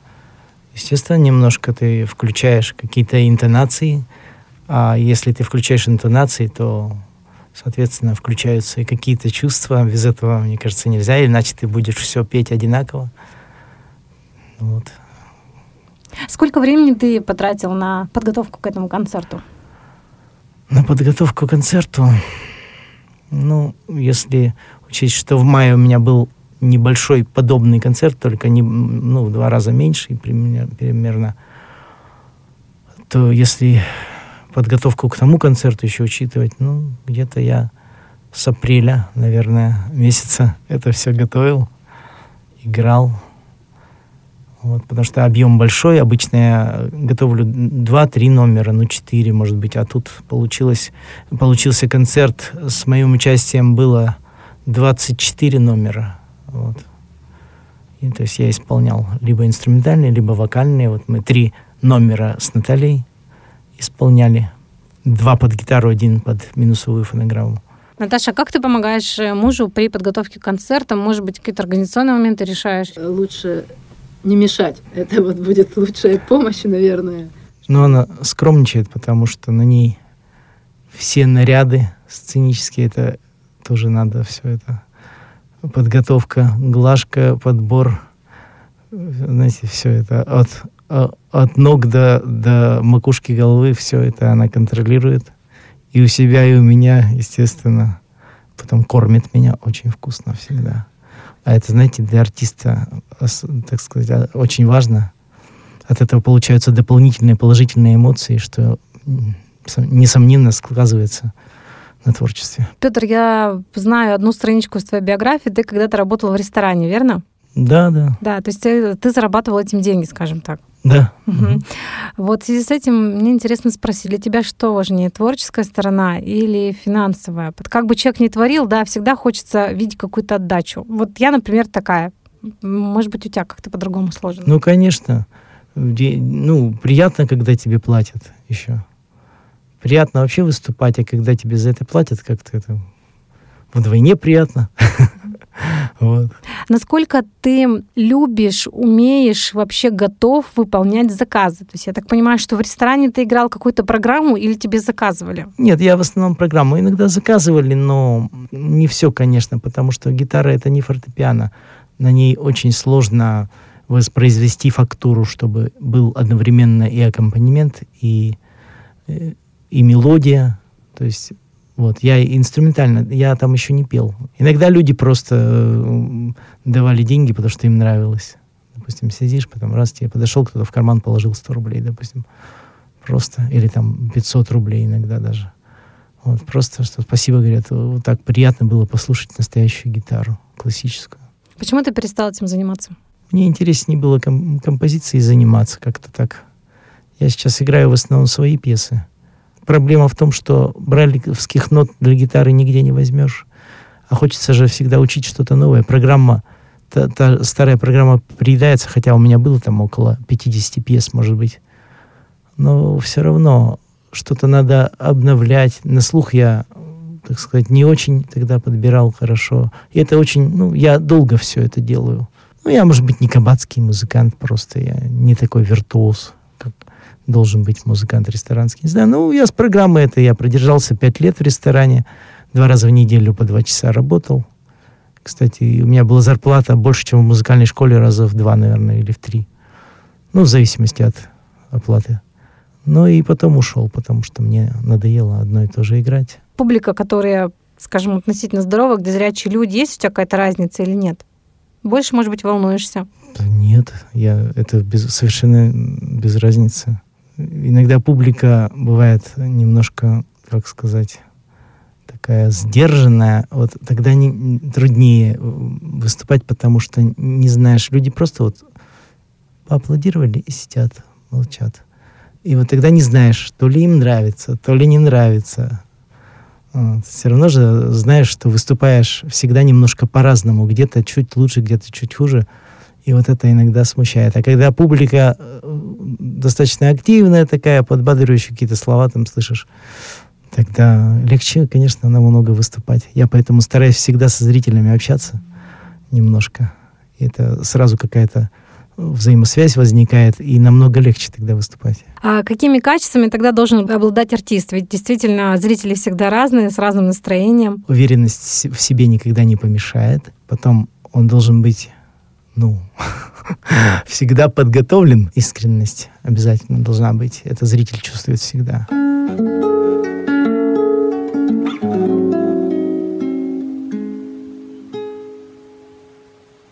[0.75, 4.03] Естественно, немножко ты включаешь какие-то интонации,
[4.75, 6.97] а если ты включаешь интонации, то,
[7.53, 9.85] соответственно, включаются и какие-то чувства.
[9.85, 13.11] Без этого, мне кажется, нельзя, иначе ты будешь все петь одинаково.
[14.57, 14.91] Вот.
[16.27, 19.43] Сколько времени ты потратил на подготовку к этому концерту?
[20.71, 22.09] На подготовку к концерту,
[23.29, 24.55] ну, если
[24.89, 26.29] учесть, что в мае у меня был
[26.61, 31.35] небольшой подобный концерт, только не, ну, в два раза меньше примерно,
[33.07, 33.83] то если
[34.53, 37.71] подготовку к тому концерту еще учитывать, ну, где-то я
[38.31, 41.69] с апреля, наверное, месяца это все готовил,
[42.63, 43.11] играл.
[44.61, 49.83] Вот, потому что объем большой, обычно я готовлю 2-3 номера, ну 4, может быть, а
[49.83, 50.93] тут получилось,
[51.37, 54.15] получился концерт с моим участием было
[54.65, 56.17] 24 номера.
[56.47, 56.77] Вот.
[57.99, 60.89] И, то есть я исполнял либо инструментальные, либо вокальные.
[60.89, 63.05] Вот мы три номера с Натальей
[63.83, 64.49] исполняли.
[65.05, 67.61] Два под гитару, один под минусовую фонограмму.
[67.99, 70.99] Наташа, а как ты помогаешь э, мужу при подготовке к концертам?
[70.99, 72.93] Может быть, какие-то организационные моменты решаешь?
[72.97, 73.65] Лучше
[74.23, 74.81] не мешать.
[74.95, 77.29] Это вот будет лучшая помощь, наверное.
[77.67, 79.97] Но она скромничает, потому что на ней
[80.91, 83.17] все наряды сценические, это
[83.63, 84.83] тоже надо все это.
[85.73, 88.01] Подготовка, глажка, подбор,
[88.91, 90.49] знаете, все это от,
[91.31, 95.31] от ног до, до макушки головы, все это она контролирует.
[95.91, 97.99] И у себя, и у меня, естественно.
[98.57, 100.85] Потом кормит меня очень вкусно всегда.
[101.43, 102.87] А это, знаете, для артиста,
[103.19, 105.11] так сказать, очень важно.
[105.87, 108.77] От этого получаются дополнительные положительные эмоции, что,
[109.77, 111.33] несомненно, сказывается
[112.05, 112.67] на творчестве.
[112.79, 115.49] Петр, я знаю одну страничку из твоей биографии.
[115.49, 117.23] Ты когда-то работал в ресторане, верно?
[117.55, 118.17] Да, да.
[118.21, 120.59] Да, то есть ты, ты зарабатывал этим деньги, скажем так.
[120.83, 121.13] Да.
[121.27, 121.61] Угу.
[122.17, 126.73] Вот в связи с этим мне интересно спросить, для тебя что важнее, творческая сторона или
[126.73, 127.53] финансовая?
[127.69, 130.85] Как бы человек не творил, да, всегда хочется видеть какую-то отдачу.
[130.87, 132.11] Вот я, например, такая.
[132.61, 134.43] Может быть, у тебя как-то по-другому сложно?
[134.45, 135.25] Ну, конечно.
[135.75, 138.83] Ну, приятно, когда тебе платят еще.
[139.81, 142.79] Приятно вообще выступать, а когда тебе за это платят, как-то это
[143.73, 144.69] вдвойне приятно.
[145.99, 146.31] Вот.
[146.69, 151.59] Насколько ты любишь, умеешь, вообще готов выполнять заказы?
[151.59, 155.47] То есть я так понимаю, что в ресторане ты играл какую-то программу или тебе заказывали?
[155.57, 156.79] Нет, я в основном программу.
[156.79, 161.51] Иногда заказывали, но не все, конечно, потому что гитара это не фортепиано.
[161.99, 163.49] На ней очень сложно
[163.87, 168.37] воспроизвести фактуру, чтобы был одновременно и аккомпанемент, и,
[169.07, 169.33] э,
[169.69, 170.59] и мелодия.
[170.95, 171.33] То есть
[171.75, 174.13] вот, я инструментально, я там еще не пел.
[174.37, 176.31] Иногда люди просто э,
[176.65, 178.35] давали деньги, потому что им нравилось.
[178.75, 182.25] Допустим, сидишь, потом раз тебе подошел, кто-то в карман положил 100 рублей, допустим.
[183.05, 183.47] Просто.
[183.51, 185.51] Или там 500 рублей иногда даже.
[186.23, 191.21] Вот, просто что спасибо, говорят, вот так приятно было послушать настоящую гитару, классическую.
[191.57, 192.95] Почему ты перестал этим заниматься?
[193.31, 196.43] Мне интереснее было ком- композицией заниматься как-то так.
[197.19, 199.05] Я сейчас играю в основном свои пьесы.
[199.65, 203.47] Проблема в том, что брайлевских нот для гитары нигде не возьмешь.
[204.09, 205.83] А хочется же всегда учить что-то новое.
[205.83, 206.43] Программа,
[206.89, 211.61] та, та старая программа приедается, хотя у меня было там около 50 пьес, может быть.
[212.57, 213.79] Но все равно
[214.11, 215.79] что-то надо обновлять.
[215.83, 216.65] На слух я,
[217.27, 219.71] так сказать, не очень тогда подбирал хорошо.
[219.91, 222.27] И это очень, ну, я долго все это делаю.
[222.63, 226.33] Ну, я, может быть, не кабацкий музыкант, просто я не такой виртуоз,
[227.27, 228.81] должен быть музыкант ресторанский.
[228.83, 232.05] Не знаю, ну, я с программы это, я продержался пять лет в ресторане,
[232.53, 234.45] два раза в неделю по два часа работал.
[235.21, 239.11] Кстати, у меня была зарплата больше, чем в музыкальной школе, раза в два, наверное, или
[239.11, 239.47] в три.
[240.33, 241.15] Ну, в зависимости от
[241.71, 242.19] оплаты.
[242.85, 246.39] Ну и потом ушел, потому что мне надоело одно и то же играть.
[246.57, 251.25] Публика, которая, скажем, относительно здоровая, где зрячие люди, есть у тебя какая-то разница или нет?
[251.83, 253.07] Больше, может быть, волнуешься?
[253.39, 256.99] Нет, я это без, совершенно без разницы
[257.37, 261.19] иногда публика бывает немножко, как сказать,
[262.05, 268.63] такая сдержанная, вот тогда не, труднее выступать, потому что не знаешь, люди просто вот
[269.67, 270.93] поаплодировали и сидят,
[271.31, 271.83] молчат.
[272.43, 275.81] И вот тогда не знаешь, то ли им нравится, то ли не нравится.
[276.73, 277.05] Вот.
[277.05, 280.67] Все равно же знаешь, что выступаешь всегда немножко по-разному.
[280.67, 282.45] Где-то чуть лучше, где-то чуть хуже.
[283.05, 284.37] И вот это иногда смущает.
[284.37, 285.59] А когда публика э,
[286.19, 289.67] достаточно активная такая, подбадривающая какие-то слова там слышишь,
[290.51, 293.09] тогда легче, конечно, намного выступать.
[293.13, 295.41] Я поэтому стараюсь всегда со зрителями общаться
[296.11, 296.73] немножко.
[297.17, 298.49] И это сразу какая-то
[298.95, 302.05] взаимосвязь возникает, и намного легче тогда выступать.
[302.21, 304.71] А какими качествами тогда должен обладать артист?
[304.71, 307.83] Ведь действительно зрители всегда разные, с разным настроением.
[307.87, 310.31] Уверенность в себе никогда не помешает.
[310.47, 311.89] Потом он должен быть
[312.55, 312.79] ну,
[314.05, 315.31] всегда подготовлен.
[315.35, 317.41] Искренность обязательно должна быть.
[317.43, 318.87] Это зритель чувствует всегда.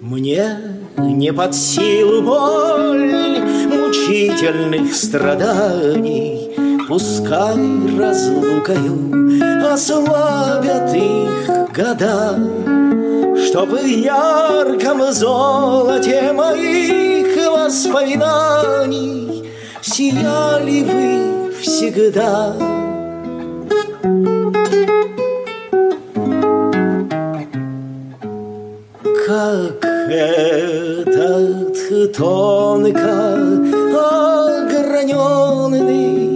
[0.00, 0.58] Мне
[0.98, 3.38] не под силу боль
[3.72, 6.50] мучительных страданий,
[6.88, 7.54] Пускай
[7.96, 9.30] разлукою
[9.72, 12.36] ослабят их года,
[13.50, 19.50] Чтоб в ярком золоте моих воспоминаний
[19.82, 22.54] Сияли вы всегда.
[29.26, 33.36] Как этот тонко
[34.70, 36.30] ограненный,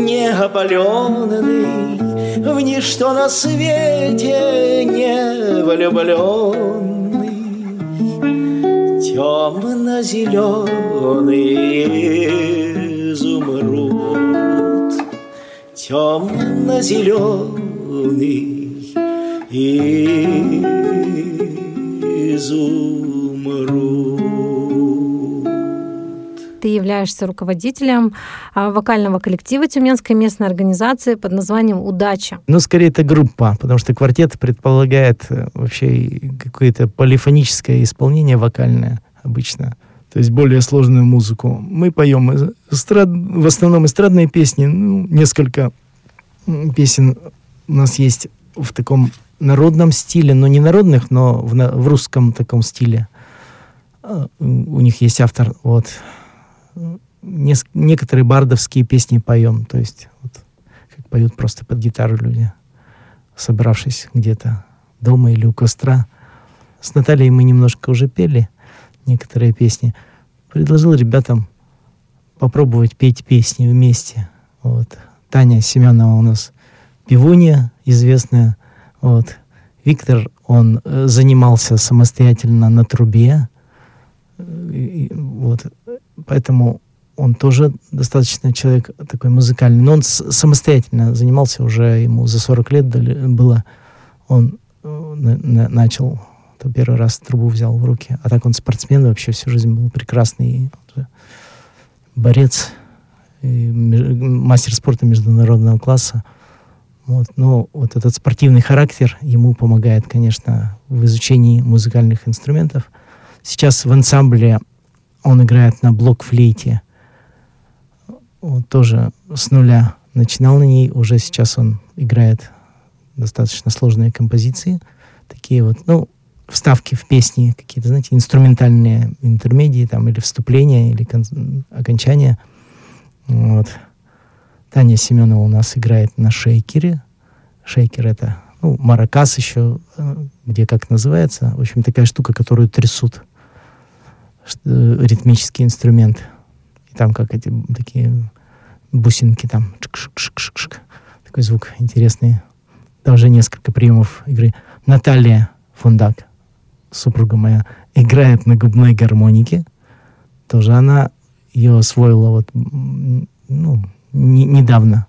[0.04, 1.98] не опаленный,
[2.38, 7.40] В ничто на свете не влюбленный,
[9.02, 9.90] Темно-зеленый
[13.10, 14.94] изумруд,
[15.74, 16.54] Темно-зеленый
[19.50, 21.23] изумруд.
[26.60, 28.14] Ты являешься руководителем
[28.54, 32.38] а, вокального коллектива Тюменской местной организации под названием «Удача».
[32.46, 39.76] Ну, скорее, это группа, потому что квартет предполагает э, вообще какое-то полифоническое исполнение вокальное обычно.
[40.10, 41.48] То есть более сложную музыку.
[41.48, 42.32] Мы поем
[42.70, 43.08] эстрад...
[43.10, 45.70] в основном эстрадные песни, ну, несколько
[46.74, 47.18] песен
[47.68, 52.62] у нас есть в таком народном стиле, но не народных, но в, в русском таком
[52.62, 53.08] стиле.
[54.02, 55.86] А, У них есть автор, вот.
[57.22, 60.32] Нес- некоторые бардовские песни поем, то есть вот,
[60.94, 62.52] как поют просто под гитару люди,
[63.34, 64.64] собравшись где-то
[65.00, 66.06] дома или у костра.
[66.80, 68.48] С Натальей мы немножко уже пели
[69.06, 69.94] некоторые песни.
[70.50, 71.48] Предложил ребятам
[72.38, 74.28] попробовать петь песни вместе.
[74.62, 74.98] Вот.
[75.30, 76.52] Таня Семенова у нас
[77.06, 78.56] певунья известная.
[79.04, 79.36] Вот.
[79.84, 83.50] Виктор, он э, занимался самостоятельно на трубе.
[84.38, 85.66] Вот.
[86.24, 86.80] Поэтому
[87.16, 89.82] он тоже достаточно человек такой музыкальный.
[89.82, 92.86] Но он самостоятельно занимался уже, ему за 40 лет
[93.30, 93.64] было.
[94.26, 96.18] Он э, на- на- начал,
[96.58, 98.16] то первый раз трубу взял в руки.
[98.22, 100.70] А так он спортсмен вообще всю жизнь был прекрасный
[102.16, 102.70] борец,
[103.42, 106.24] мастер спорта международного класса.
[107.06, 107.26] Вот.
[107.36, 112.90] Но вот этот спортивный характер ему помогает, конечно, в изучении музыкальных инструментов.
[113.42, 114.58] Сейчас в ансамбле
[115.22, 116.80] он играет на блок-флейте.
[118.40, 122.50] Вот тоже с нуля начинал на ней, уже сейчас он играет
[123.16, 124.80] достаточно сложные композиции.
[125.28, 126.08] Такие вот, ну,
[126.48, 132.38] вставки в песни, какие-то, знаете, инструментальные интермедии там, или вступления, или кон- окончания.
[133.26, 133.68] Вот.
[134.74, 137.00] Таня Семенова у нас играет на шейкере.
[137.64, 140.16] Шейкер это, ну, маракас еще, э,
[140.46, 141.54] где как называется.
[141.56, 143.22] В общем, такая штука, которую трясут.
[144.64, 146.24] Э, Ритмический инструмент.
[146.90, 148.28] И там как эти такие
[148.90, 149.76] бусинки там.
[149.78, 150.78] Чик-шик-шик-шик-шик.
[151.24, 152.42] Такой звук интересный.
[153.04, 154.52] Там несколько приемов игры.
[154.86, 156.26] Наталья Фундак,
[156.90, 157.64] супруга моя,
[157.94, 159.64] играет на губной гармонике.
[160.48, 161.12] Тоже она
[161.52, 163.84] ее освоила вот, ну,
[164.14, 165.06] не- недавно.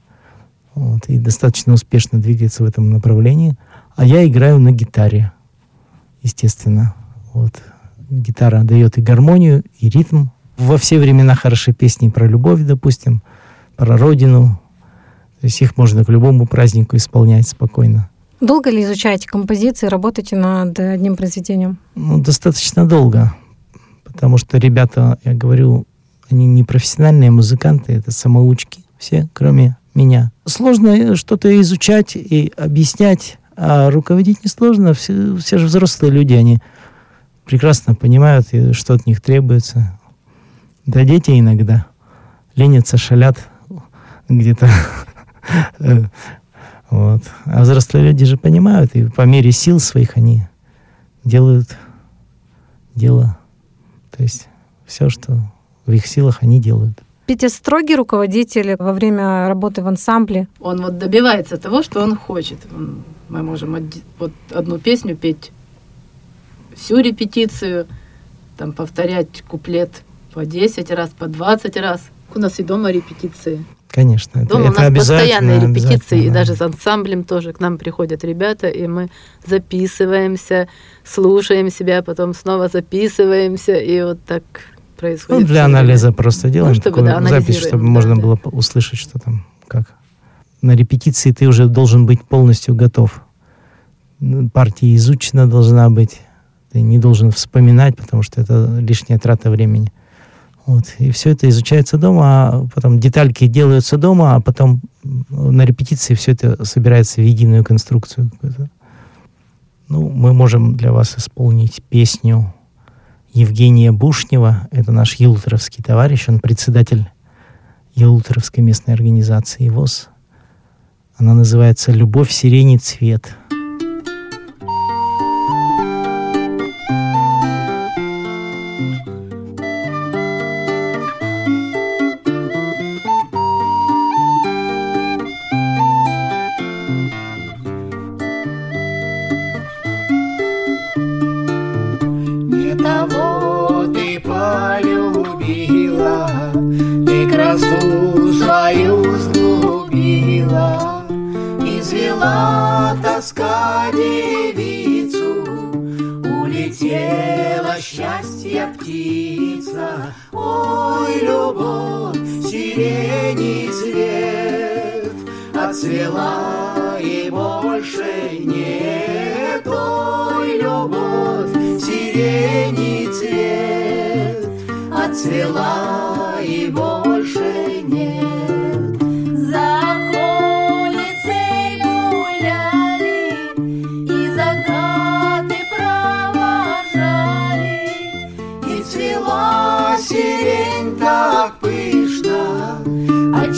[0.74, 3.56] Вот, и достаточно успешно двигается в этом направлении.
[3.96, 5.32] А я играю на гитаре,
[6.22, 6.94] естественно.
[7.34, 7.62] Вот.
[8.10, 10.28] Гитара дает и гармонию, и ритм.
[10.58, 13.22] Во все времена хороши песни про любовь, допустим,
[13.78, 14.60] про родину.
[15.40, 18.10] То есть их можно к любому празднику исполнять спокойно.
[18.42, 21.78] Долго ли изучаете композиции, работаете над одним произведением?
[21.96, 23.34] Ну, достаточно долго,
[24.04, 25.86] потому что ребята, я говорю,
[26.30, 30.32] они не профессиональные музыканты, это самоучки все, кроме меня.
[30.46, 34.94] Сложно э, что-то изучать и объяснять, а руководить несложно.
[34.94, 36.60] Все, все же взрослые люди, они
[37.46, 40.00] прекрасно понимают, что от них требуется.
[40.86, 41.88] Да дети иногда
[42.56, 43.38] ленятся, шалят
[44.30, 44.70] где-то.
[46.92, 47.24] Вот.
[47.46, 50.44] А взрослые люди же понимают, и по мере сил своих они
[51.24, 51.76] делают
[52.94, 53.38] дело.
[54.16, 54.48] То есть
[54.86, 55.52] все, что
[55.86, 57.02] в их силах, они делают.
[57.26, 60.48] Петя строгий руководитель во время работы в ансамбле.
[60.60, 62.60] Он вот добивается того, что он хочет.
[63.30, 65.52] Мы можем вот одну песню петь
[66.76, 67.88] всю репетицию,
[68.58, 69.90] там повторять куплет
[70.34, 72.02] по 10 раз, по 20 раз.
[72.36, 73.66] У нас и дома репетиции.
[73.90, 74.40] Конечно.
[74.40, 76.34] это- Дома это у нас постоянные репетиции, и да.
[76.36, 79.10] даже с ансамблем тоже к нам приходят ребята, и мы
[79.48, 80.68] записываемся,
[81.04, 84.44] слушаем себя, потом снова записываемся, и вот так
[84.96, 85.48] Ну, происходит.
[85.48, 85.80] для всё время.
[85.80, 88.22] анализа просто делаем чтобы, такую да, запись, чтобы да, можно да.
[88.22, 89.94] было услышать, что там, как.
[90.62, 93.22] На репетиции ты уже должен быть полностью готов.
[94.20, 96.22] Ну, Партия изучена должна быть.
[96.72, 99.92] Ты не должен вспоминать, потому что это лишняя трата времени.
[100.66, 100.86] Вот.
[100.98, 104.82] И все это изучается дома, а потом детальки делаются дома, а потом
[105.30, 108.32] на репетиции все это собирается в единую конструкцию.
[109.88, 112.54] Ну, мы можем для вас исполнить песню
[113.36, 114.70] Евгения Бушнева.
[114.72, 117.10] Это наш елутеровский товарищ, он председатель
[117.94, 120.08] Елутеровской местной организации ВОЗ.
[121.18, 123.36] Она называется «Любовь, сирени, цвет».
[156.66, 160.14] Улетела счастье птица.
[160.32, 165.14] Ой, любовь, сирени цвет,
[165.56, 169.68] отцвела и больше нет.
[169.68, 174.50] Ой, любовь, сирени цвет,
[174.92, 177.05] отцвела и больше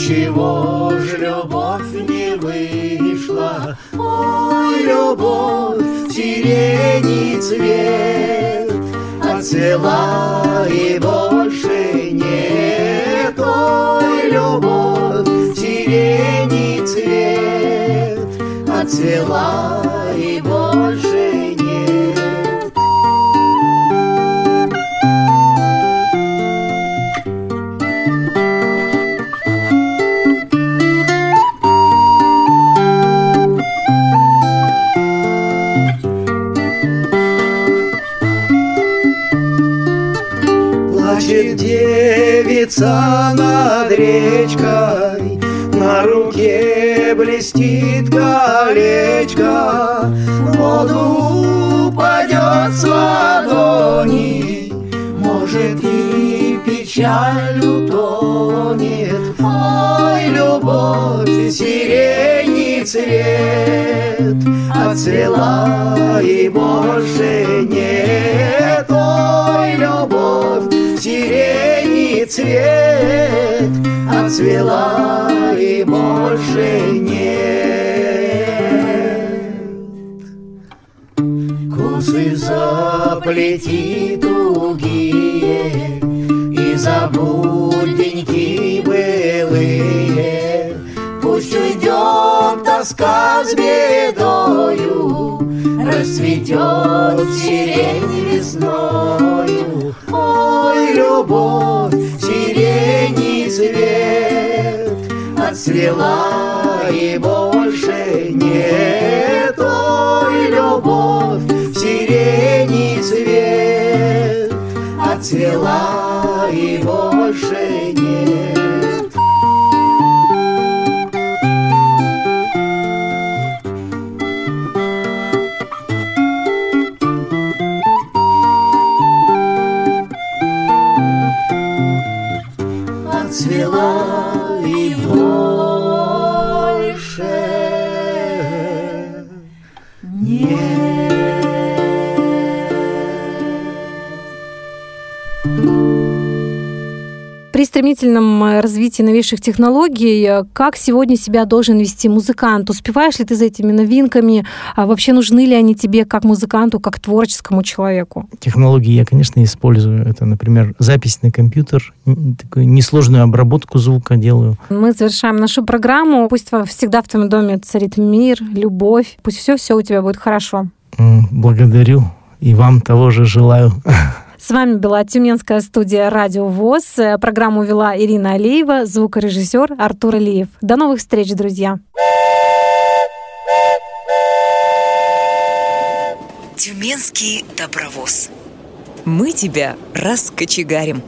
[0.08, 3.78] Отчего ж любовь не вышла?
[3.92, 8.72] Ой, любовь, сирени цвет,
[9.22, 13.38] Отцвела и больше нет.
[13.38, 15.28] Ой, любовь,
[15.58, 18.30] сирени цвет,
[18.70, 19.97] Отцвела
[41.18, 45.40] Плачет девица над речкой,
[45.74, 54.72] На руке блестит колечко, В воду упадет с ладони,
[55.18, 59.40] Может и печаль утонет.
[59.40, 64.36] Ой, любовь, сирени цвет,
[64.72, 68.97] Отцвела и больше нет.
[71.00, 73.70] Сирени цвет,
[74.12, 77.38] Отцвела и больше нет.
[81.72, 86.02] Косы заплети тугие
[86.52, 90.74] И забудь деньки былые
[91.22, 95.38] Пусть уйдет тоска с бедою
[95.88, 99.96] Расцветет сирень весною.
[100.12, 104.92] Ой, любовь, сирени цвет.
[105.40, 109.58] Отцвела и больше нет.
[109.58, 114.54] Ой, любовь сирени цвет.
[115.02, 118.67] Отцвела и больше нет
[147.78, 152.72] стремительном э, развитии новейших технологий, э, как сегодня себя должен вести музыкант?
[152.72, 154.46] Успеваешь ли ты за этими новинками?
[154.76, 158.28] А вообще нужны ли они тебе как музыканту, как творческому человеку?
[158.40, 160.08] Технологии я, конечно, использую.
[160.08, 161.94] Это, например, запись на компьютер,
[162.42, 164.58] такую несложную обработку звука делаю.
[164.70, 166.28] Мы завершаем нашу программу.
[166.30, 169.20] Пусть всегда в твоем доме царит мир, любовь.
[169.22, 170.66] Пусть все-все у тебя будет хорошо.
[171.30, 172.06] Благодарю.
[172.40, 173.72] И вам того же желаю.
[174.40, 176.96] С вами была Тюменская студия «Радио ВОЗ».
[177.20, 180.48] Программу вела Ирина Алиева, звукорежиссер Артур Алиев.
[180.62, 181.80] До новых встреч, друзья!
[186.56, 188.30] Тюменский добровоз.
[189.06, 191.02] Мы тебя раскочегарим.